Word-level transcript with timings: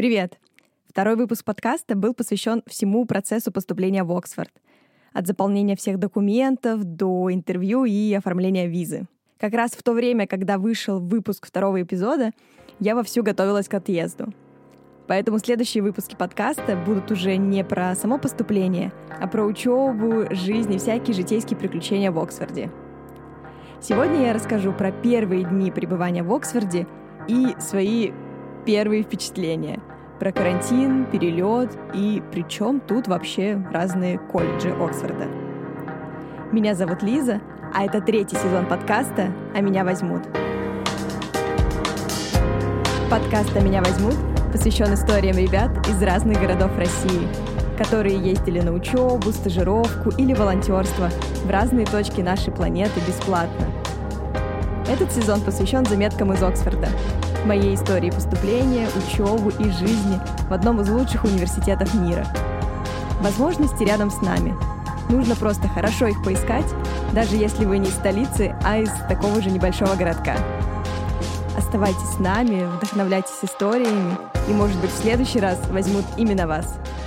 Привет! 0.00 0.38
Второй 0.88 1.14
выпуск 1.14 1.44
подкаста 1.44 1.94
был 1.94 2.14
посвящен 2.14 2.62
всему 2.66 3.04
процессу 3.04 3.52
поступления 3.52 4.02
в 4.02 4.10
Оксфорд. 4.16 4.50
От 5.12 5.26
заполнения 5.26 5.76
всех 5.76 5.98
документов 5.98 6.84
до 6.84 7.30
интервью 7.30 7.84
и 7.84 8.14
оформления 8.14 8.66
визы. 8.66 9.04
Как 9.38 9.52
раз 9.52 9.72
в 9.72 9.82
то 9.82 9.92
время, 9.92 10.26
когда 10.26 10.56
вышел 10.56 11.00
выпуск 11.00 11.46
второго 11.46 11.82
эпизода, 11.82 12.30
я 12.78 12.94
вовсю 12.94 13.22
готовилась 13.22 13.68
к 13.68 13.74
отъезду. 13.74 14.32
Поэтому 15.06 15.38
следующие 15.38 15.82
выпуски 15.82 16.16
подкаста 16.16 16.76
будут 16.76 17.10
уже 17.10 17.36
не 17.36 17.62
про 17.62 17.94
само 17.94 18.16
поступление, 18.16 18.94
а 19.20 19.28
про 19.28 19.44
учебу, 19.44 20.34
жизнь 20.34 20.72
и 20.72 20.78
всякие 20.78 21.12
житейские 21.12 21.58
приключения 21.58 22.10
в 22.10 22.18
Оксфорде. 22.18 22.70
Сегодня 23.82 24.28
я 24.28 24.32
расскажу 24.32 24.72
про 24.72 24.92
первые 24.92 25.44
дни 25.44 25.70
пребывания 25.70 26.22
в 26.22 26.32
Оксфорде 26.32 26.86
и 27.28 27.54
свои 27.58 28.12
первые 28.64 29.02
впечатления 29.02 29.80
про 30.18 30.32
карантин, 30.32 31.06
перелет 31.06 31.70
и 31.94 32.22
причем 32.30 32.80
тут 32.80 33.08
вообще 33.08 33.62
разные 33.72 34.18
колледжи 34.18 34.70
Оксфорда. 34.70 35.26
Меня 36.52 36.74
зовут 36.74 37.02
Лиза, 37.02 37.40
а 37.74 37.84
это 37.84 38.00
третий 38.00 38.36
сезон 38.36 38.66
подкаста 38.66 39.32
«А 39.54 39.60
меня 39.60 39.84
возьмут». 39.84 40.22
Подкаст 43.10 43.56
«А 43.56 43.60
меня 43.60 43.82
возьмут» 43.82 44.16
посвящен 44.52 44.92
историям 44.92 45.36
ребят 45.36 45.70
из 45.88 46.02
разных 46.02 46.40
городов 46.40 46.76
России, 46.76 47.28
которые 47.78 48.18
ездили 48.18 48.60
на 48.60 48.72
учебу, 48.72 49.32
стажировку 49.32 50.10
или 50.18 50.34
волонтерство 50.34 51.08
в 51.44 51.50
разные 51.50 51.86
точки 51.86 52.20
нашей 52.20 52.52
планеты 52.52 53.00
бесплатно. 53.06 53.66
Этот 54.88 55.12
сезон 55.12 55.40
посвящен 55.40 55.86
заметкам 55.86 56.32
из 56.32 56.42
Оксфорда, 56.42 56.88
моей 57.46 57.74
истории 57.74 58.10
поступления, 58.10 58.88
учебы 58.96 59.52
и 59.58 59.70
жизни 59.70 60.20
в 60.48 60.52
одном 60.52 60.80
из 60.80 60.88
лучших 60.88 61.24
университетов 61.24 61.92
мира. 61.94 62.26
Возможности 63.20 63.84
рядом 63.84 64.10
с 64.10 64.20
нами. 64.20 64.54
Нужно 65.08 65.34
просто 65.36 65.68
хорошо 65.68 66.06
их 66.06 66.22
поискать, 66.22 66.66
даже 67.12 67.36
если 67.36 67.64
вы 67.64 67.78
не 67.78 67.88
из 67.88 67.94
столицы, 67.94 68.54
а 68.64 68.78
из 68.78 68.90
такого 69.08 69.40
же 69.42 69.50
небольшого 69.50 69.94
городка. 69.96 70.36
Оставайтесь 71.56 72.14
с 72.16 72.18
нами, 72.18 72.68
вдохновляйтесь 72.76 73.38
историями, 73.42 74.16
и, 74.48 74.52
может 74.52 74.76
быть, 74.80 74.90
в 74.90 75.02
следующий 75.02 75.40
раз 75.40 75.58
возьмут 75.70 76.04
именно 76.16 76.46
вас– 76.46 76.78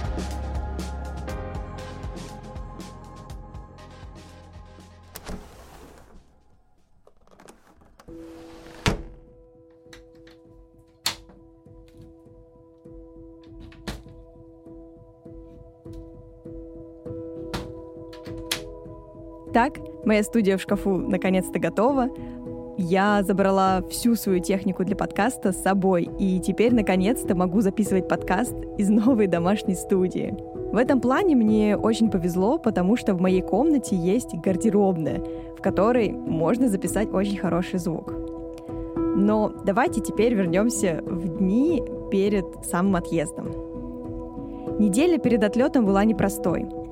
Так, 19.53 19.77
моя 20.03 20.23
студия 20.23 20.57
в 20.57 20.61
шкафу 20.61 20.97
наконец-то 20.97 21.59
готова. 21.59 22.09
Я 22.75 23.21
забрала 23.21 23.83
всю 23.87 24.15
свою 24.15 24.39
технику 24.39 24.83
для 24.83 24.95
подкаста 24.95 25.51
с 25.51 25.61
собой, 25.61 26.09
и 26.17 26.39
теперь 26.39 26.73
наконец-то 26.73 27.35
могу 27.35 27.61
записывать 27.61 28.07
подкаст 28.07 28.55
из 28.79 28.89
новой 28.89 29.27
домашней 29.27 29.75
студии. 29.75 30.35
В 30.71 30.75
этом 30.75 30.99
плане 30.99 31.35
мне 31.35 31.77
очень 31.77 32.09
повезло, 32.09 32.57
потому 32.57 32.97
что 32.97 33.13
в 33.13 33.21
моей 33.21 33.43
комнате 33.43 33.95
есть 33.95 34.33
гардеробная, 34.33 35.21
в 35.55 35.61
которой 35.61 36.11
можно 36.11 36.67
записать 36.67 37.13
очень 37.13 37.37
хороший 37.37 37.77
звук. 37.77 38.11
Но 39.15 39.53
давайте 39.63 40.01
теперь 40.01 40.33
вернемся 40.33 41.03
в 41.05 41.37
дни 41.37 41.83
перед 42.09 42.45
самым 42.65 42.95
отъездом. 42.95 43.51
Неделя 44.79 45.19
перед 45.19 45.43
отлетом 45.43 45.85
была 45.85 46.03
непростой— 46.05 46.65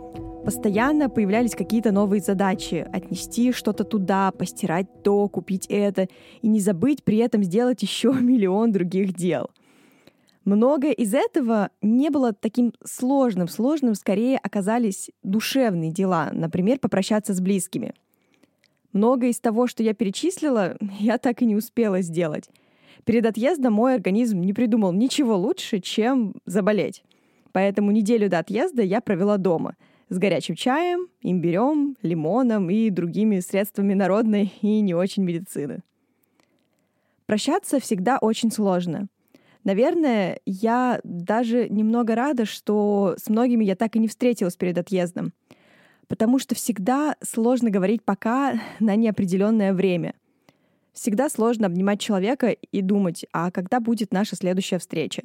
Постоянно 0.44 1.08
появлялись 1.08 1.54
какие-то 1.54 1.92
новые 1.92 2.20
задачи. 2.20 2.88
Отнести 2.92 3.52
что-то 3.52 3.84
туда, 3.84 4.32
постирать 4.32 5.04
то, 5.04 5.30
купить 5.30 5.68
это. 5.70 6.08
И 6.42 6.48
не 6.48 6.60
забыть 6.60 7.04
при 7.04 7.18
этом 7.18 7.44
сделать 7.44 7.84
еще 7.84 8.12
миллион 8.20 8.72
других 8.72 9.14
дел. 9.14 9.52
Многое 10.44 10.94
из 10.94 11.14
этого 11.14 11.70
не 11.84 12.10
было 12.10 12.34
таким 12.34 12.74
сложным. 12.84 13.48
Сложным 13.48 13.94
скорее 13.94 14.40
оказались 14.40 15.12
душевные 15.22 15.92
дела. 15.92 16.32
Например, 16.34 16.80
попрощаться 16.80 17.36
с 17.36 17.40
близкими. 17.40 17.94
Многое 18.94 19.30
из 19.30 19.40
того, 19.40 19.68
что 19.68 19.84
я 19.84 19.94
перечислила, 19.94 20.76
я 21.00 21.20
так 21.20 21.44
и 21.44 21.46
не 21.46 21.56
успела 21.56 22.02
сделать. 22.02 22.50
Перед 23.06 23.28
отъездом 23.28 23.74
мой 23.74 23.94
организм 23.94 24.42
не 24.42 24.54
придумал 24.54 24.92
ничего 24.92 25.38
лучше, 25.38 25.80
чем 25.80 26.34
заболеть. 26.48 27.04
Поэтому 27.52 27.92
неделю 27.92 28.28
до 28.28 28.40
отъезда 28.40 28.82
я 28.82 29.02
провела 29.02 29.38
дома— 29.38 29.76
с 30.12 30.18
горячим 30.18 30.56
чаем, 30.56 31.08
имбирем, 31.22 31.96
лимоном 32.02 32.70
и 32.70 32.90
другими 32.90 33.40
средствами 33.40 33.94
народной 33.94 34.54
и 34.62 34.82
не 34.82 34.94
очень 34.94 35.24
медицины. 35.24 35.84
Прощаться 37.26 37.80
всегда 37.80 38.18
очень 38.20 38.52
сложно. 38.52 39.08
Наверное, 39.64 40.42
я 40.46 41.00
даже 41.06 41.70
немного 41.70 42.14
рада, 42.14 42.44
что 42.44 43.16
с 43.18 43.30
многими 43.30 43.64
я 43.64 43.78
так 43.78 43.96
и 43.96 44.00
не 44.00 44.10
встретилась 44.10 44.58
перед 44.58 44.78
отъездом, 44.78 45.32
потому 46.10 46.40
что 46.40 46.56
всегда 46.56 47.16
сложно 47.24 47.70
говорить 47.70 48.04
«пока» 48.04 48.60
на 48.82 48.98
неопределенное 48.98 49.74
время. 49.74 50.16
Всегда 50.92 51.30
сложно 51.30 51.68
обнимать 51.68 52.02
человека 52.02 52.50
и 52.50 52.82
думать, 52.82 53.26
а 53.32 53.50
когда 53.50 53.80
будет 53.80 54.12
наша 54.12 54.36
следующая 54.36 54.80
встреча. 54.80 55.22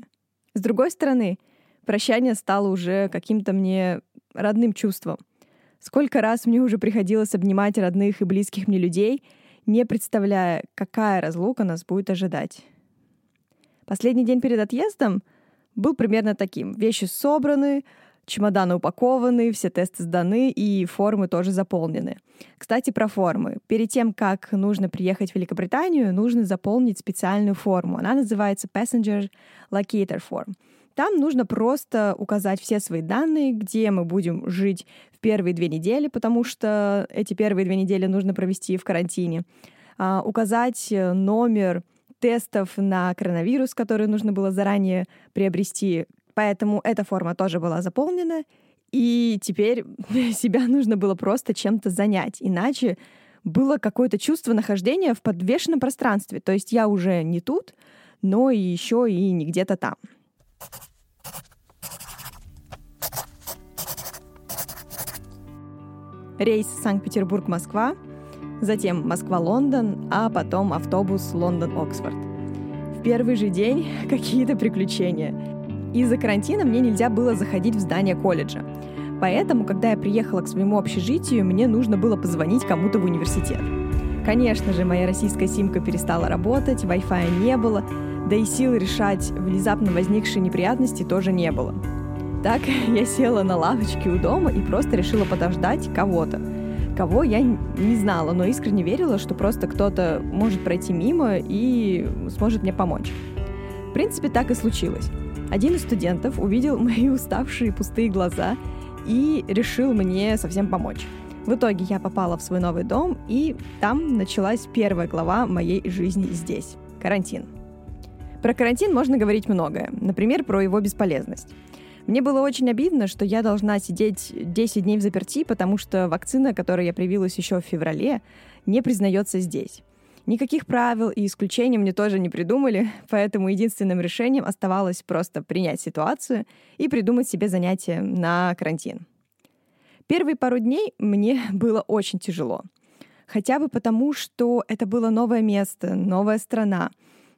С 0.55 0.61
другой 0.61 0.93
стороны, 0.93 1.41
прощание 1.85 2.35
стало 2.35 2.69
уже 2.69 3.09
каким-то 3.09 3.53
мне 3.53 4.01
родным 4.37 4.73
чувством. 4.73 5.19
Сколько 5.81 6.21
раз 6.21 6.47
мне 6.47 6.61
уже 6.61 6.79
приходилось 6.79 7.35
обнимать 7.35 7.79
родных 7.79 8.21
и 8.21 8.25
близких 8.25 8.67
мне 8.67 8.79
людей, 8.79 9.23
не 9.67 9.85
представляя, 9.85 10.65
какая 10.75 11.21
разлука 11.21 11.65
нас 11.65 11.85
будет 11.85 12.11
ожидать. 12.11 12.61
Последний 13.85 14.25
день 14.25 14.41
перед 14.41 14.59
отъездом 14.59 15.23
был 15.75 15.95
примерно 15.95 16.35
таким. 16.35 16.73
Вещи 16.73 17.05
собраны, 17.05 17.85
чемоданы 18.27 18.75
упакованы, 18.77 19.53
все 19.53 19.71
тесты 19.71 20.03
сданы 20.03 20.51
и 20.51 20.85
формы 20.85 21.29
тоже 21.29 21.53
заполнены. 21.53 22.19
Кстати, 22.59 22.91
про 22.91 23.09
формы. 23.09 23.59
Перед 23.67 23.91
тем, 23.91 24.13
как 24.13 24.51
нужно 24.53 24.89
приехать 24.89 25.33
в 25.33 25.35
Великобританию, 25.37 26.13
нужно 26.13 26.45
заполнить 26.45 26.99
специальную 26.99 27.55
форму. 27.55 27.99
Она 27.99 28.15
называется 28.15 28.69
Passenger 28.73 29.31
Locator 29.71 30.21
Form. 30.29 30.55
Там 30.97 31.17
нужно 31.17 31.45
просто 31.45 32.15
указать 32.17 32.59
все 32.59 32.81
свои 32.81 33.03
данные, 33.03 33.53
где 33.53 33.91
мы 33.91 34.07
будем 34.07 34.49
жить 34.49 34.87
в 35.13 35.19
первые 35.19 35.53
две 35.53 35.69
недели, 35.69 36.09
потому 36.09 36.43
что 36.43 37.07
эти 37.11 37.35
первые 37.35 37.67
две 37.67 37.77
недели 37.77 38.07
нужно 38.07 38.33
провести 38.33 38.79
в 38.79 38.85
карантине. 38.85 39.43
А, 39.99 40.23
указать 40.25 40.91
э, 40.91 41.13
номер 41.13 41.83
тестов 42.19 42.79
на 42.79 43.13
коронавирус, 43.13 43.75
которые 43.75 44.09
нужно 44.09 44.33
было 44.33 44.51
заранее 44.51 45.05
приобрести. 45.35 46.07
Поэтому 46.33 46.81
эта 46.83 47.05
форма 47.05 47.35
тоже 47.35 47.61
была 47.61 47.83
заполнена. 47.83 48.45
И 48.91 49.39
теперь 49.43 49.85
себя 50.33 50.67
нужно 50.67 50.97
было 50.97 51.15
просто 51.15 51.53
чем-то 51.53 51.91
занять. 51.91 52.39
Иначе 52.41 52.97
было 53.45 53.77
какое-то 53.77 54.19
чувство 54.19 54.55
нахождения 54.55 55.13
в 55.13 55.21
подвешенном 55.21 55.79
пространстве. 55.79 56.41
То 56.41 56.53
есть 56.53 56.73
я 56.73 56.89
уже 56.89 57.23
не 57.23 57.43
тут, 57.43 57.75
но 58.23 58.51
еще 58.51 59.07
и 59.11 59.31
не 59.31 59.45
где-то 59.45 59.77
там. 59.77 59.97
Рейс 66.39 66.67
Санкт-Петербург-Москва, 66.83 67.95
затем 68.61 69.09
Москва-Лондон, 69.09 70.09
а 70.11 70.29
потом 70.29 70.73
автобус 70.73 71.33
Лондон-Оксфорд. 71.33 72.15
В 72.15 73.03
первый 73.03 73.37
же 73.37 73.49
день 73.49 73.87
какие-то 74.09 74.55
приключения. 74.57 75.35
Из-за 75.95 76.19
карантина 76.19 76.65
мне 76.65 76.81
нельзя 76.81 77.09
было 77.09 77.35
заходить 77.35 77.75
в 77.75 77.81
здание 77.81 78.15
колледжа. 78.15 78.65
Поэтому, 79.19 79.65
когда 79.65 79.93
я 79.93 79.97
приехала 79.97 80.43
к 80.43 80.49
своему 80.49 80.79
общежитию, 80.79 81.45
мне 81.47 81.67
нужно 81.67 81.97
было 81.97 82.17
позвонить 82.17 82.67
кому-то 82.67 82.99
в 82.99 83.05
университет. 83.05 83.61
Конечно 84.27 84.75
же, 84.75 84.85
моя 84.85 85.07
российская 85.07 85.47
симка 85.49 85.81
перестала 85.81 86.29
работать, 86.29 86.85
Wi-Fi 86.85 87.41
не 87.41 87.57
было, 87.57 87.83
да 88.29 88.37
и 88.37 88.45
сил 88.45 88.75
решать 88.75 89.31
внезапно 89.31 89.93
возникшие 89.93 90.41
неприятности 90.41 91.03
тоже 91.03 91.33
не 91.33 91.51
было. 91.53 91.75
Так 92.43 92.63
я 92.89 93.05
села 93.07 93.43
на 93.43 93.57
лавочке 93.57 94.09
у 94.11 94.19
дома 94.19 94.51
и 94.51 94.61
просто 94.61 94.97
решила 94.97 95.25
подождать 95.25 95.93
кого-то. 95.95 96.41
Кого 96.97 97.23
я 97.23 97.41
не 97.41 97.97
знала, 97.97 98.33
но 98.33 98.45
искренне 98.45 98.83
верила, 98.83 99.19
что 99.19 99.35
просто 99.35 99.67
кто-то 99.67 100.21
может 100.25 100.65
пройти 100.65 100.93
мимо 100.93 101.37
и 101.37 102.09
сможет 102.31 102.63
мне 102.63 102.73
помочь. 102.73 103.13
В 103.91 103.93
принципе, 103.93 104.29
так 104.29 104.51
и 104.51 104.55
случилось. 104.55 105.11
Один 105.51 105.75
из 105.75 105.83
студентов 105.83 106.39
увидел 106.39 106.79
мои 106.83 107.09
уставшие 107.09 107.73
пустые 107.73 108.09
глаза 108.09 108.57
и 109.07 109.45
решил 109.47 109.93
мне 109.93 110.37
совсем 110.37 110.69
помочь. 110.69 111.07
В 111.45 111.55
итоге 111.55 111.85
я 111.89 112.01
попала 112.01 112.37
в 112.37 112.43
свой 112.43 112.59
новый 112.59 112.83
дом, 112.83 113.17
и 113.29 113.55
там 113.81 114.17
началась 114.17 114.67
первая 114.73 115.07
глава 115.07 115.47
моей 115.47 115.89
жизни 115.89 116.33
здесь— 116.33 116.77
карантин. 117.01 117.56
Про 118.47 118.55
карантин 118.55 118.95
можно 118.95 119.19
говорить 119.19 119.49
многое, 119.49 119.91
например, 120.01 120.45
про 120.45 120.63
его 120.63 120.79
бесполезность. 120.79 121.49
Мне 122.07 122.23
было 122.23 122.43
очень 122.43 122.71
обидно, 122.71 123.09
что 123.09 123.25
я 123.25 123.43
должна 123.43 123.81
сидеть 123.81 124.33
10 124.33 124.85
дней 124.85 124.99
в 124.99 125.01
заперти, 125.01 125.43
потому 125.43 125.79
что 125.79 126.09
вакцина, 126.09 126.55
которой 126.55 126.87
я 126.87 126.95
привилась 126.95 127.37
еще 127.37 127.61
в 127.61 127.65
феврале, 127.65 128.23
не 128.65 128.83
признается 128.83 129.41
здесь. 129.41 129.83
Никаких 130.27 130.65
правил 130.65 131.11
и 131.11 131.27
исключений 131.27 131.77
мне 131.77 131.93
тоже 131.93 132.21
не 132.21 132.29
придумали, 132.29 132.89
поэтому 133.11 133.49
единственным 133.49 134.01
решением 134.01 134.45
оставалось 134.45 135.03
просто 135.03 135.43
принять 135.43 135.81
ситуацию 135.81 136.47
и 136.79 136.87
придумать 136.87 137.29
себе 137.29 137.49
занятие 137.49 138.01
на 138.01 138.55
карантин. 138.57 139.09
Первые 140.07 140.37
пару 140.37 140.61
дней 140.61 140.95
мне 141.01 141.43
было 141.53 141.81
очень 141.81 142.21
тяжело. 142.21 142.63
Хотя 143.27 143.59
бы 143.59 143.67
потому, 143.67 144.13
что 144.13 144.63
это 144.69 144.87
было 144.87 145.11
новое 145.11 145.43
место, 145.43 145.97
новая 145.97 146.39
страна, 146.39 146.93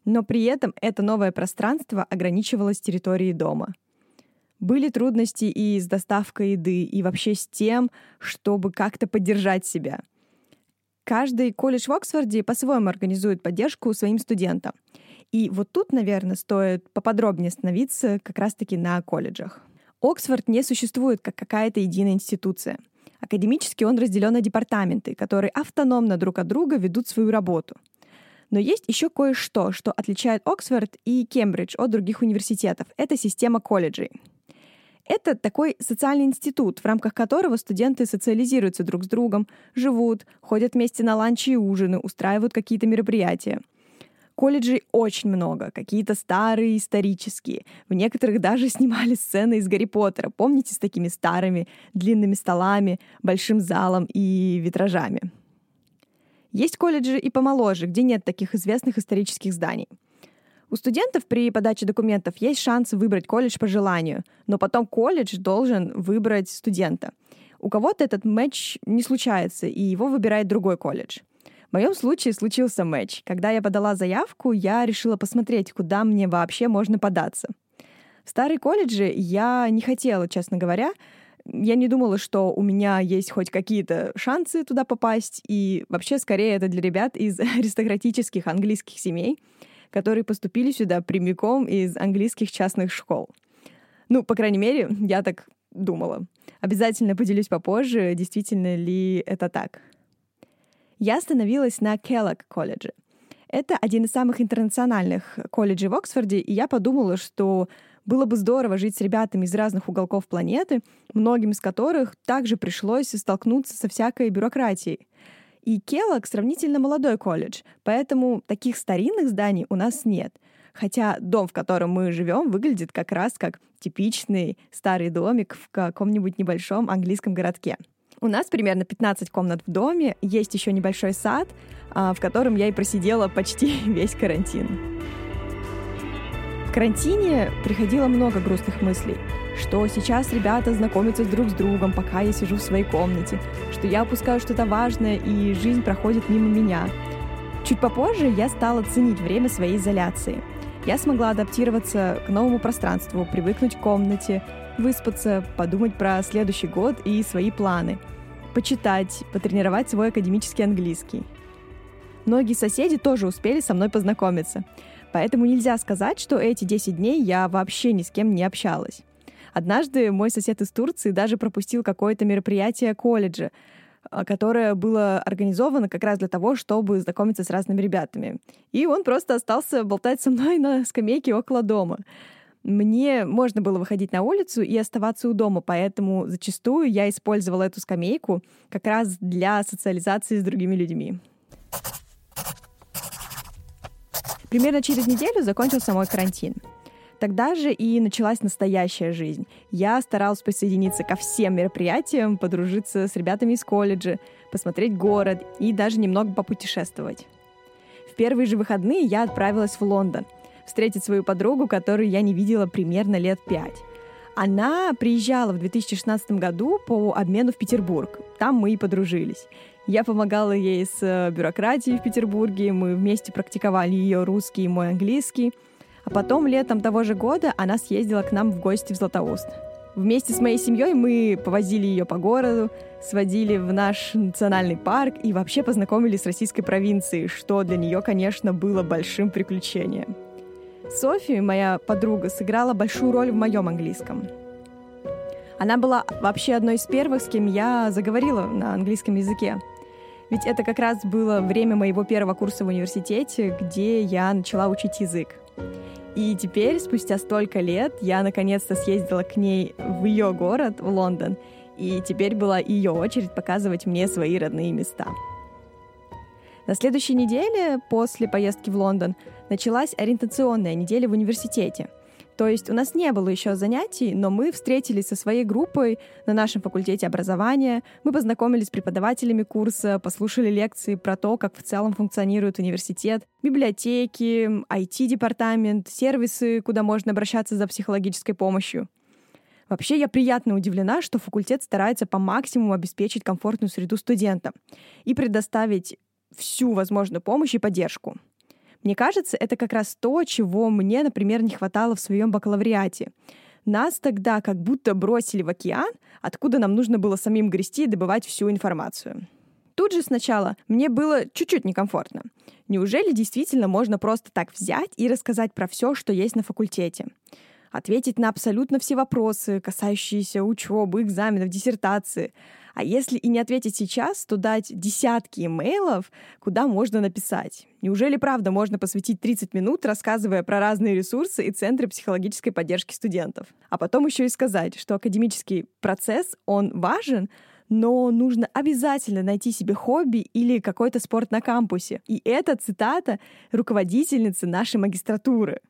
но 0.05 0.23
при 0.23 0.45
этом 0.45 0.75
это 0.81 1.03
новое 1.03 1.33
пространство 1.33 2.05
ограничивалось 2.05 2.81
территорией 2.81 3.33
дома— 3.33 3.75
были 4.61 4.89
трудности 4.89 5.45
и 5.45 5.79
с 5.79 5.87
доставкой 5.87 6.53
еды, 6.53 6.83
и 6.83 7.03
вообще 7.03 7.35
с 7.35 7.47
тем, 7.47 7.91
чтобы 8.19 8.73
как-то 8.73 9.07
поддержать 9.07 9.65
себя. 9.65 10.01
Каждый 11.05 11.53
колледж 11.53 11.87
в 11.87 11.93
Оксфорде 11.93 12.43
по-своему 12.43 12.89
организует 12.89 13.43
поддержку 13.43 13.95
своим 13.95 14.19
студентам. 14.19 14.73
И 15.33 15.49
вот 15.51 15.71
тут, 15.71 15.93
наверное, 15.93 16.37
стоит 16.37 16.91
поподробнее 16.91 17.49
остановиться 17.49 18.19
как 18.23 18.39
раз-таки 18.39 18.77
на 18.77 19.01
колледжах. 19.03 19.61
Оксфорд 20.03 20.49
не 20.49 20.63
существует 20.63 21.21
как 21.23 21.35
какая-то 21.35 21.81
единая 21.81 22.13
институция. 22.13 22.79
Академически 23.21 23.85
он 23.85 23.99
разделен 23.99 24.33
на 24.33 24.41
департаменты, 24.41 25.15
которые 25.15 25.51
автономно 25.51 26.17
друг 26.17 26.39
от 26.39 26.47
друга 26.47 26.77
ведут 26.77 27.09
свою 27.09 27.31
работу. 27.31 27.77
Но 28.51 28.59
есть 28.59 28.85
еще 28.89 29.11
кое-что, 29.11 29.73
что 29.73 29.93
отличает 29.93 30.43
Оксфорд 30.47 30.97
и 31.05 31.25
Кембридж 31.25 31.75
от 31.77 31.91
других 31.91 32.23
университетов. 32.23 32.87
Это 32.97 33.17
система 33.17 33.61
колледжей. 33.61 34.11
Это 35.09 35.35
такой 35.35 35.75
социальный 35.79 36.27
институт, 36.27 36.81
в 36.81 36.85
рамках 36.85 37.15
которого 37.15 37.57
студенты 37.57 38.05
социализируются 38.05 38.85
друг 38.85 39.05
с 39.05 39.09
другом, 39.09 39.47
живут, 39.75 40.27
ходят 40.43 40.75
вместе 40.75 41.03
на 41.03 41.17
ланчи 41.17 41.51
и 41.51 41.57
ужины, 41.57 41.99
устраивают 41.99 42.53
какие-то 42.53 42.87
мероприятия. 42.87 43.61
Колледжей 44.35 44.85
очень 44.93 45.31
много, 45.31 45.71
какие-то 45.73 46.15
старые, 46.15 46.77
исторические. 46.77 47.65
В 47.89 47.95
некоторых 47.95 48.41
даже 48.41 48.69
снимали 48.69 49.15
сцены 49.15 49.59
из 49.59 49.67
Гарри 49.67 49.87
Поттера. 49.87 50.31
Помните, 50.31 50.75
с 50.75 50.79
такими 50.79 51.09
старыми, 51.09 51.67
длинными 51.95 52.35
столами, 52.35 53.01
большим 53.23 53.61
залом 53.61 54.07
и 54.13 54.61
витражами. 54.63 55.33
Есть 56.53 56.77
колледжи 56.77 57.19
и 57.19 57.31
помоложе, 57.31 57.87
где 57.87 58.03
нет 58.03 58.25
таких 58.25 58.55
известных 58.55 58.99
исторических 58.99 59.53
зданий— 59.53 59.89
у 60.71 60.77
студентов 60.77 61.25
при 61.27 61.51
подаче 61.51 61.87
документов 61.87 62.35
есть 62.39 62.61
шанс 62.61 62.93
выбрать 62.93 63.27
колледж 63.27 63.57
по 63.59 63.67
желанию, 63.67 64.23
но 64.47 64.59
потом 64.59 64.87
колледж 64.87 65.37
должен 65.39 65.93
выбрать 65.95 66.51
студента. 66.51 67.13
У 67.59 67.71
кого-то 67.71 68.05
этот 68.05 68.27
матч 68.27 68.77
не 68.85 69.03
случается, 69.03 69.67
и 69.67 69.81
его 69.81 70.09
выбирает 70.09 70.47
другой 70.47 70.77
колледж. 70.77 71.21
В 71.71 71.73
моем 71.73 71.95
случае 71.95 72.35
случился 72.35 72.85
матч. 72.85 73.23
Когда 73.25 73.51
я 73.51 73.63
подала 73.63 73.95
заявку, 73.95 74.53
я 74.53 74.85
решила 74.85 75.17
посмотреть, 75.17 75.73
куда 75.73 76.05
мне 76.05 76.29
вообще 76.29 76.69
можно 76.69 76.99
податься. 76.99 77.49
В 78.25 78.31
старые 78.31 78.59
колледжи 78.59 79.11
я 79.15 79.69
не 79.71 79.81
хотела, 79.81 80.29
честно 80.29 80.59
говоря. 80.59 80.93
Я 81.51 81.75
не 81.77 81.89
думала, 81.89 82.19
что 82.19 82.53
у 82.53 82.63
меня 82.63 83.01
есть 83.01 83.31
хоть 83.31 83.51
какие-то 83.51 84.13
шансы 84.17 84.65
туда 84.65 84.85
попасть, 84.85 85.43
и 85.49 85.85
вообще 85.89 86.19
скорее 86.19 86.55
это 86.55 86.69
для 86.69 86.81
ребят 86.81 87.17
из 87.17 87.41
аристократических 87.59 88.47
английских 88.47 88.99
семей— 88.99 89.39
которые 89.91 90.25
поступили 90.25 90.71
сюда 90.71 91.01
прямиком 91.01 91.67
из 91.67 91.97
английских 91.97 92.51
частных 92.51 92.93
школ. 92.93 93.29
Ну, 94.09 94.23
по 94.23 94.35
крайней 94.35 94.59
мере, 94.59 94.89
я 95.01 95.23
так 95.23 95.49
думала. 95.71 96.27
Обязательно 96.61 97.15
поделюсь 97.15 97.49
попозже, 97.49 98.15
действительно 98.15 98.75
ли 98.77 99.23
это 99.27 99.49
так. 99.49 99.81
Я 100.99 101.19
остановилась 101.19 101.81
на 101.81 101.97
Келлог 101.99 102.45
колледже. 102.49 102.93
Это 103.49 103.77
один 103.81 104.05
из 104.05 104.11
самых 104.11 104.41
интернациональных 104.41 105.39
колледжей 105.51 105.89
в 105.89 105.95
Оксфорде, 105.95 106.39
и 106.39 106.53
я 106.53 106.69
подумала, 106.69 107.17
что 107.17 107.69
было 108.09 108.25
бы 108.25 108.37
здорово 108.37 108.79
жить 108.79 108.97
с 108.97 109.03
ребятами 109.03 109.45
из 109.45 109.55
разных 109.55 109.87
уголков 109.87 110.27
планеты, 110.27 110.81
многим 111.13 111.51
из 111.51 111.61
которых 111.61 112.17
также 112.25 112.57
пришлось 112.57 113.11
столкнуться 113.11 113.77
со 113.77 113.87
всякой 113.87 114.31
бюрократией. 114.31 115.07
И 115.63 115.79
Келлог 115.79 116.27
сравнительно 116.27 116.79
молодой 116.79 117.19
колледж, 117.19 117.61
поэтому 117.83 118.43
таких 118.47 118.79
старинных 118.79 119.29
зданий 119.29 119.67
у 119.69 119.77
нас 119.77 120.07
нет. 120.07 120.35
Хотя 120.73 121.19
дом, 121.21 121.49
в 121.49 121.53
котором 121.53 121.91
мы 121.91 122.11
живем, 122.11 122.51
выглядит 122.51 122.93
как 122.93 123.13
раз 123.13 123.35
как 123.37 123.61
типичный 123.79 124.57
старый 124.71 125.11
домик 125.11 125.55
в 125.61 125.69
каком-нибудь 125.71 126.39
небольшом 126.39 126.89
английском 126.89 127.35
городке. 127.35 127.77
У 128.23 128.29
нас 128.29 128.47
примерно 128.47 128.85
15 128.85 129.29
комнат 129.29 129.61
в 129.67 129.71
доме, 129.71 130.17
есть 130.23 130.55
еще 130.55 130.73
небольшой 130.73 131.13
сад, 131.13 131.49
а, 131.91 132.15
в 132.15 132.21
котором 132.21 132.57
я 132.57 132.69
и 132.69 132.73
просидела 132.73 133.29
почти 133.29 133.81
весь 133.87 134.15
карантин. 134.15 134.67
Карантине 136.79 137.51
приходило 137.65 138.07
много 138.07 138.39
грустных 138.39 138.83
мыслей, 138.83 139.17
что 139.61 139.85
сейчас 139.89 140.33
ребята 140.33 140.73
знакомятся 140.73 141.25
друг 141.25 141.51
с 141.51 141.53
другом, 141.53 141.93
пока 141.93 142.21
я 142.21 142.31
сижу 142.31 142.55
в 142.55 142.63
своей 142.63 142.85
комнате, 142.85 143.41
что 143.73 143.89
я 143.89 144.05
упускаю 144.05 144.39
что-то 144.39 144.65
важное, 144.65 145.17
и 145.17 145.55
жизнь 145.55 145.83
проходит 145.83 146.29
мимо 146.29 146.47
меня. 146.47 146.89
Чуть 147.65 147.81
попозже 147.81 148.29
я 148.29 148.49
стала 148.49 148.83
ценить 148.83 149.19
время 149.19 149.49
своей 149.49 149.77
изоляции. 149.77 150.41
Я 150.87 150.99
смогла 150.99 151.31
адаптироваться 151.31 152.23
к 152.25 152.29
новому 152.29 152.61
пространству, 152.61 153.27
привыкнуть 153.27 153.75
к 153.75 153.81
комнате, 153.81 154.41
выспаться, 154.79 155.45
подумать 155.57 155.95
про 155.99 156.23
следующий 156.23 156.69
год 156.69 156.95
и 157.05 157.25
свои 157.25 157.51
планы, 157.51 157.99
почитать, 158.55 159.25
потренировать 159.33 159.91
свой 159.91 160.11
академический 160.11 160.63
английский. 160.63 161.25
Многие 162.25 162.55
соседи 162.55 162.99
тоже 162.99 163.27
успели 163.27 163.59
со 163.59 163.75
мной 163.75 163.89
познакомиться— 163.89 164.63
Поэтому 165.13 165.47
нельзя 165.47 165.77
сказать, 165.79 166.21
что 166.21 166.39
эти 166.39 166.65
10 166.65 166.97
дней 166.97 167.23
я 167.23 167.49
вообще 167.49 167.93
ни 167.93 168.03
с 168.03 168.11
кем 168.11 168.35
не 168.35 168.45
общалась. 168.45 169.03
Однажды 169.53 170.13
мой 170.13 170.31
сосед 170.31 170.61
из 170.61 170.71
Турции 170.71 171.11
даже 171.11 171.37
пропустил 171.37 171.83
какое-то 171.83 172.25
мероприятие 172.25 172.95
колледжа, 172.95 173.51
а, 174.11 174.25
которое 174.25 174.75
было 174.75 175.19
организовано 175.19 175.89
как 175.89 176.05
раз 176.05 176.19
для 176.19 176.29
того, 176.29 176.55
чтобы 176.55 177.01
знакомиться 177.01 177.45
с 177.45 177.51
разными 177.51 177.81
ребятами. 177.81 178.39
И 178.73 178.87
он 178.87 179.05
просто 179.05 179.35
остался 179.35 179.85
болтать 179.85 180.21
со 180.21 180.31
мной 180.31 180.59
на 180.59 180.85
скамейке 180.85 181.35
около 181.35 181.63
дома. 181.63 181.99
Мне 182.63 183.25
можно 183.25 183.63
было 183.63 183.79
выходить 183.79 184.13
на 184.13 184.23
улицу 184.23 184.63
и 184.63 184.77
оставаться 184.77 185.29
у 185.29 185.33
дома, 185.33 185.61
поэтому 185.61 186.27
зачастую 186.27 186.91
я 186.91 187.09
использовала 187.09 187.63
эту 187.63 187.81
скамейку 187.81 188.43
как 188.69 188.87
раз 188.87 189.17
для 189.21 189.63
социализации 189.63 190.39
с 190.39 190.43
другими 190.43 190.75
людьми. 190.75 191.19
Примерно 194.51 194.83
через 194.83 195.07
неделю 195.07 195.43
закончился 195.43 195.93
мой 195.93 196.07
карантин. 196.07 196.55
Тогда 197.19 197.55
же 197.55 197.73
и 197.73 197.99
началась 198.01 198.43
настоящая 198.43 199.13
жизнь. 199.13 199.47
Я 199.71 200.01
старалась 200.01 200.41
присоединиться 200.43 201.03
ко 201.03 201.17
всем 201.17 201.57
мероприятиям, 201.57 202.39
подружиться 202.39 203.09
с 203.09 203.17
ребятами 203.17 203.55
из 203.55 203.65
колледжа, 203.65 204.19
посмотреть 204.53 204.97
город 204.97 205.45
и 205.59 205.73
даже 205.73 205.99
немного 205.99 206.33
попутешествовать. 206.33 207.27
В 208.11 208.15
первые 208.15 208.47
же 208.47 208.57
выходные 208.57 209.03
я 209.03 209.25
отправилась 209.25 209.73
в 209.73 209.83
Лондон 209.83 210.25
встретить 210.69 211.03
свою 211.03 211.25
подругу, 211.25 211.67
которую 211.67 212.09
я 212.09 212.21
не 212.21 212.35
видела 212.35 212.67
примерно 212.67 213.17
лет 213.17 213.41
пять. 213.41 213.83
Она 214.37 214.93
приезжала 214.93 215.53
в 215.53 215.59
2016 215.59 216.33
году 216.33 216.79
по 216.87 217.13
обмену 217.15 217.53
в 217.53 217.57
Петербург. 217.57 218.21
Там 218.39 218.55
мы 218.55 218.73
и 218.73 218.77
подружились. 218.77 219.49
Я 219.89 220.05
помогала 220.05 220.53
ей 220.53 220.85
с 220.85 220.99
э, 221.01 221.31
бюрократией 221.31 221.97
в 221.99 222.03
Петербурге, 222.03 222.75
мы 222.75 222.95
вместе 222.95 223.33
практиковали 223.33 223.95
ее 223.95 224.23
русский 224.23 224.65
и 224.65 224.69
мой 224.69 224.91
английский. 224.91 225.55
А 226.05 226.11
потом, 226.11 226.47
летом 226.47 226.83
того 226.83 227.05
же 227.05 227.15
года, 227.15 227.55
она 227.57 227.79
съездила 227.79 228.21
к 228.21 228.31
нам 228.31 228.51
в 228.53 228.61
гости 228.61 228.93
в 228.93 228.97
Златоуст. 228.97 229.49
Вместе 229.97 230.35
с 230.35 230.41
моей 230.41 230.59
семьей 230.59 230.93
мы 230.93 231.41
повозили 231.43 231.87
ее 231.87 232.05
по 232.05 232.19
городу, 232.19 232.71
сводили 233.03 233.57
в 233.57 233.73
наш 233.73 234.13
национальный 234.13 234.77
парк 234.77 235.15
и 235.23 235.33
вообще 235.33 235.63
познакомились 235.63 236.21
с 236.21 236.27
российской 236.27 236.61
провинцией, 236.61 237.27
что 237.27 237.63
для 237.63 237.79
нее, 237.79 238.03
конечно, 238.03 238.53
было 238.53 238.83
большим 238.83 239.31
приключением. 239.31 240.15
София, 240.91 241.41
моя 241.41 241.79
подруга, 241.79 242.29
сыграла 242.29 242.75
большую 242.75 243.11
роль 243.11 243.31
в 243.31 243.35
моем 243.35 243.69
английском. 243.69 244.29
Она 245.59 245.79
была 245.79 246.05
вообще 246.21 246.55
одной 246.55 246.75
из 246.75 246.87
первых, 246.87 247.23
с 247.23 247.29
кем 247.29 247.47
я 247.47 247.91
заговорила 247.91 248.43
на 248.43 248.75
английском 248.75 249.15
языке. 249.15 249.59
Ведь 250.31 250.45
это 250.45 250.63
как 250.63 250.79
раз 250.79 251.05
было 251.05 251.41
время 251.41 251.77
моего 251.77 252.05
первого 252.05 252.35
курса 252.35 252.65
в 252.65 252.69
университете, 252.69 253.57
где 253.61 254.03
я 254.03 254.33
начала 254.33 254.69
учить 254.69 255.01
язык. 255.01 255.37
И 256.15 256.37
теперь, 256.37 256.81
спустя 256.81 257.17
столько 257.19 257.61
лет, 257.61 257.95
я 258.03 258.23
наконец-то 258.23 258.75
съездила 258.75 259.23
к 259.23 259.37
ней 259.37 259.75
в 259.79 260.05
ее 260.05 260.33
город, 260.33 260.81
в 260.81 260.89
Лондон, 260.89 261.37
и 261.77 262.03
теперь 262.07 262.35
была 262.35 262.59
ее 262.59 262.91
очередь 262.91 263.35
показывать 263.35 263.87
мне 263.87 264.09
свои 264.09 264.37
родные 264.37 264.73
места. 264.73 265.07
На 266.67 266.75
следующей 266.75 267.15
неделе, 267.15 267.79
после 267.89 268.29
поездки 268.29 268.69
в 268.69 268.77
Лондон, 268.77 269.17
началась 269.49 269.95
ориентационная 269.97 270.75
неделя 270.75 271.09
в 271.09 271.13
университете. 271.13 271.89
То 272.39 272.47
есть 272.47 272.71
у 272.71 272.73
нас 272.73 272.95
не 272.95 273.11
было 273.11 273.29
еще 273.29 273.57
занятий, 273.57 274.15
но 274.15 274.31
мы 274.31 274.53
встретились 274.53 275.09
со 275.09 275.17
своей 275.17 275.43
группой 275.43 275.99
на 276.25 276.35
нашем 276.35 276.63
факультете 276.63 277.09
образования, 277.09 277.83
мы 278.05 278.13
познакомились 278.13 278.69
с 278.69 278.71
преподавателями 278.71 279.43
курса, 279.43 279.99
послушали 279.99 280.49
лекции 280.49 280.95
про 280.95 281.17
то, 281.17 281.37
как 281.37 281.57
в 281.57 281.65
целом 281.65 281.95
функционирует 281.95 282.61
университет, 282.61 283.27
библиотеки, 283.43 284.49
IT-департамент, 284.73 285.89
сервисы, 285.89 286.61
куда 286.61 286.85
можно 286.85 287.11
обращаться 287.11 287.57
за 287.57 287.67
психологической 287.67 288.37
помощью. 288.37 288.89
Вообще, 289.69 289.99
я 289.99 290.07
приятно 290.07 290.55
удивлена, 290.55 291.03
что 291.03 291.19
факультет 291.19 291.65
старается 291.65 292.07
по 292.07 292.21
максимуму 292.21 292.73
обеспечить 292.73 293.25
комфортную 293.25 293.69
среду 293.69 293.97
студентам 293.97 294.53
и 295.05 295.13
предоставить 295.13 295.99
всю 296.37 296.73
возможную 296.73 297.21
помощь 297.21 297.55
и 297.55 297.59
поддержку. 297.59 298.15
Мне 298.83 298.95
кажется, 298.95 299.37
это 299.39 299.57
как 299.57 299.73
раз 299.73 299.97
то, 299.99 300.23
чего 300.25 300.71
мне, 300.71 301.03
например, 301.03 301.43
не 301.43 301.51
хватало 301.51 301.95
в 301.97 302.01
своем 302.01 302.31
бакалавриате. 302.31 303.13
Нас 303.65 303.99
тогда 303.99 304.41
как 304.41 304.57
будто 304.57 304.95
бросили 304.95 305.43
в 305.43 305.49
океан, 305.49 305.91
откуда 306.23 306.59
нам 306.59 306.75
нужно 306.75 306.99
было 306.99 307.17
самим 307.17 307.51
грести 307.51 307.85
и 307.85 307.89
добывать 307.89 308.25
всю 308.25 308.51
информацию. 308.51 309.27
Тут 309.75 309.93
же 309.93 310.03
сначала 310.03 310.57
мне 310.69 310.89
было 310.89 311.25
чуть-чуть 311.33 311.65
некомфортно. 311.65 312.23
Неужели 312.67 313.13
действительно 313.13 313.69
можно 313.69 313.99
просто 313.99 314.31
так 314.33 314.53
взять 314.53 314.91
и 314.97 315.07
рассказать 315.07 315.55
про 315.55 315.69
все, 315.69 315.95
что 315.95 316.13
есть 316.13 316.35
на 316.35 316.43
факультете? 316.43 317.07
Ответить 317.71 318.19
на 318.19 318.29
абсолютно 318.29 318.79
все 318.79 318.97
вопросы, 318.97 319.61
касающиеся 319.61 320.43
учебы, 320.43 321.03
экзаменов, 321.03 321.49
диссертации, 321.49 322.33
а 322.79 322.85
если 322.85 323.19
и 323.19 323.27
не 323.27 323.41
ответить 323.41 323.75
сейчас, 323.75 324.25
то 324.25 324.37
дать 324.37 324.71
десятки 324.71 325.45
имейлов, 325.45 326.13
куда 326.39 326.69
можно 326.69 327.01
написать. 327.01 327.67
Неужели 327.83 328.17
правда 328.17 328.53
можно 328.53 328.79
посвятить 328.79 329.21
30 329.21 329.53
минут, 329.53 329.85
рассказывая 329.85 330.45
про 330.45 330.61
разные 330.61 330.95
ресурсы 330.95 331.45
и 331.45 331.51
центры 331.51 331.89
психологической 331.89 332.53
поддержки 332.53 332.95
студентов? 332.95 333.49
А 333.69 333.79
потом 333.79 334.07
еще 334.07 334.27
и 334.27 334.29
сказать, 334.29 334.79
что 334.79 334.95
академический 334.95 335.67
процесс, 335.81 336.37
он 336.47 336.71
важен, 336.73 337.29
но 337.69 338.13
нужно 338.13 338.49
обязательно 338.53 339.25
найти 339.25 339.51
себе 339.51 339.75
хобби 339.75 340.19
или 340.33 340.61
какой-то 340.61 341.01
спорт 341.01 341.33
на 341.33 341.41
кампусе. 341.41 342.01
И 342.07 342.23
это 342.25 342.55
цитата 342.55 343.19
руководительницы 343.51 344.47
нашей 344.47 344.77
магистратуры. 344.77 345.63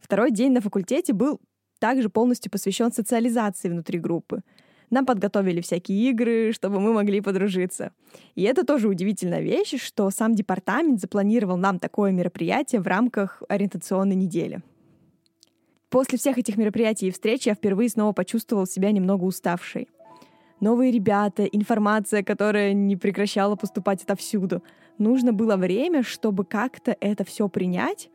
Второй 0.00 0.30
день 0.30 0.52
на 0.52 0.60
факультете 0.60 1.12
был 1.12 1.40
также 1.78 2.08
полностью 2.08 2.50
посвящен 2.50 2.92
социализации 2.92 3.68
внутри 3.68 3.98
группы. 3.98 4.42
Нам 4.90 5.06
подготовили 5.06 5.60
всякие 5.60 6.10
игры, 6.10 6.52
чтобы 6.52 6.80
мы 6.80 6.92
могли 6.92 7.20
подружиться. 7.20 7.92
И 8.34 8.42
это 8.42 8.64
тоже 8.64 8.88
удивительная 8.88 9.40
вещь, 9.40 9.80
что 9.80 10.10
сам 10.10 10.34
департамент 10.34 11.00
запланировал 11.00 11.56
нам 11.56 11.78
такое 11.78 12.10
мероприятие 12.10 12.80
в 12.80 12.86
рамках 12.88 13.42
ориентационной 13.48 14.16
недели. 14.16 14.62
После 15.90 16.18
всех 16.18 16.38
этих 16.38 16.56
мероприятий 16.56 17.08
и 17.08 17.10
встреч 17.10 17.46
я 17.46 17.54
впервые 17.54 17.88
снова 17.88 18.12
почувствовал 18.12 18.66
себя 18.66 18.90
немного 18.90 19.24
уставшей. 19.24 19.88
Новые 20.60 20.92
ребята, 20.92 21.44
информация, 21.44 22.22
которая 22.22 22.74
не 22.74 22.96
прекращала 22.96 23.56
поступать 23.56 24.02
отовсюду. 24.02 24.62
Нужно 24.98 25.32
было 25.32 25.56
время, 25.56 26.02
чтобы 26.02 26.44
как-то 26.44 26.96
это 27.00 27.24
все 27.24 27.48
принять 27.48 28.10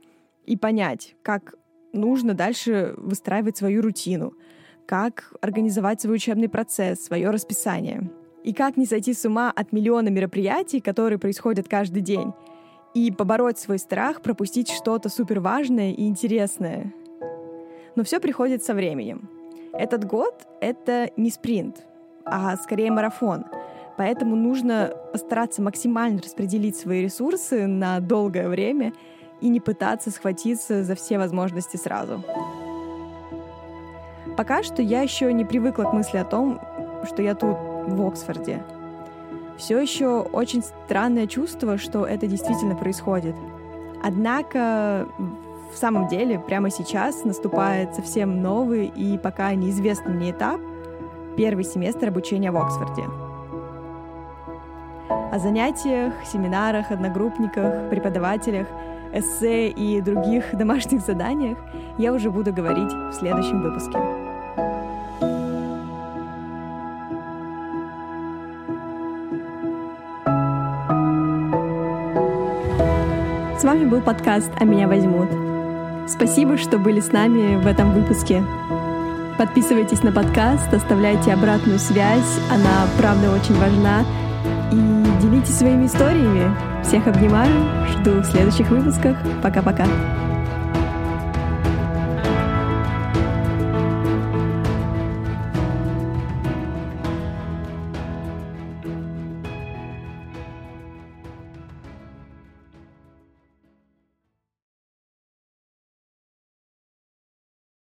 и 0.46 0.56
понять, 0.56 1.16
как 1.24 1.56
нужно 1.96 2.34
дальше 2.34 2.94
выстраивать 2.98 3.58
свою 3.58 3.82
рутину— 3.82 4.34
как 4.86 5.34
организовать 5.42 6.02
свой 6.02 6.16
учебный 6.16 6.50
процесс, 6.50 7.04
свое 7.04 7.30
расписание. 7.30 8.10
И 8.44 8.54
как 8.54 8.78
не 8.78 8.86
сойти 8.86 9.14
с 9.14 9.26
ума 9.26 9.52
от 9.56 9.72
миллиона 9.72 10.10
мероприятий, 10.10 10.80
которые 10.80 11.18
происходят 11.18 11.68
каждый 11.68 12.02
день, 12.02 12.34
и 12.94 13.12
побороть 13.12 13.58
свой 13.58 13.80
страх 13.80 14.22
пропустить 14.22 14.70
что-то 14.70 15.10
супер 15.10 15.40
важное 15.40 15.92
и 15.92 16.06
интересное. 16.08 16.94
Но 17.96 18.04
все 18.04 18.20
приходит 18.20 18.64
со 18.64 18.74
временем. 18.74 19.30
Этот 19.74 20.06
год— 20.06 20.48
это 20.62 21.10
не 21.18 21.30
спринт, 21.30 21.86
а 22.24 22.56
скорее 22.58 22.92
марафон. 22.92 23.46
Поэтому 23.98 24.36
нужно 24.36 24.94
постараться 25.12 25.62
максимально 25.62 26.22
распределить 26.22 26.78
свои 26.78 27.04
ресурсы 27.04 27.66
на 27.66 28.00
долгое 28.00 28.48
время 28.48 28.94
и 29.46 29.50
не 29.50 29.60
пытаться 29.60 30.10
схватиться 30.10 30.84
за 30.84 30.96
все 30.96 31.20
возможности 31.20 31.78
сразу. 31.78 32.24
Пока 34.36 34.64
что 34.64 34.82
я 34.82 35.02
еще 35.02 35.32
не 35.32 35.46
привыкла 35.46 35.84
к 35.84 35.94
мысли 35.94 36.18
о 36.18 36.26
том, 36.26 36.60
что 37.06 37.22
я 37.22 37.36
тут, 37.36 37.56
в 37.88 38.08
Оксфорде. 38.08 38.64
Все 39.58 39.80
еще 39.80 40.22
очень 40.22 40.64
странное 40.64 41.28
чувство, 41.28 41.78
что 41.78 42.06
это 42.06 42.26
действительно 42.26 42.76
происходит. 42.76 43.36
Однако 44.04 45.08
в 45.72 45.78
самом 45.78 46.08
деле 46.08 46.40
прямо 46.40 46.72
сейчас 46.72 47.24
наступает 47.24 47.94
совсем 47.94 48.42
новый 48.42 48.88
и 48.88 49.20
пока 49.20 49.54
неизвестный 49.54 50.14
мне 50.14 50.32
этап— 50.32 50.60
первый 51.38 51.64
семестр 51.64 52.08
обучения 52.08 52.50
в 52.50 52.58
Оксфорде. 52.58 53.04
О 55.32 55.38
занятиях, 55.38 56.14
семинарах, 56.26 56.90
одногруппниках, 56.90 57.90
преподавателях, 57.92 58.68
эссе 59.14 59.70
и 59.70 60.02
других 60.02 60.56
домашних 60.56 61.02
заданиях 61.02 61.58
я 61.98 62.14
уже 62.14 62.30
буду 62.30 62.54
говорить 62.54 62.92
в 62.92 63.14
следующем 63.14 63.62
выпуске. 63.62 63.98
С 73.58 73.64
вами 73.64 73.86
был 73.86 74.02
подкаст 74.02 74.52
«А 74.60 74.64
меня 74.64 74.88
возьмут». 74.88 75.30
Спасибо, 76.08 76.58
что 76.58 76.78
были 76.78 77.00
с 77.00 77.12
нами 77.12 77.56
в 77.56 77.66
этом 77.66 77.94
выпуске. 77.94 78.44
Подписывайтесь 79.38 80.04
на 80.04 80.12
подкаст, 80.12 80.74
оставляйте 80.74 81.34
обратную 81.34 81.80
связь, 81.80 82.40
она 82.52 82.86
правда 82.98 83.32
очень 83.32 83.56
важна. 83.56 84.06
И 84.72 85.15
делитесь 85.30 85.58
своими 85.58 85.86
историями. 85.86 86.56
Всех 86.84 87.08
обнимаю, 87.08 87.52
жду 87.92 88.22
в 88.22 88.26
следующих 88.26 88.70
выпусках. 88.70 89.18
Пока-пока. 89.42 89.86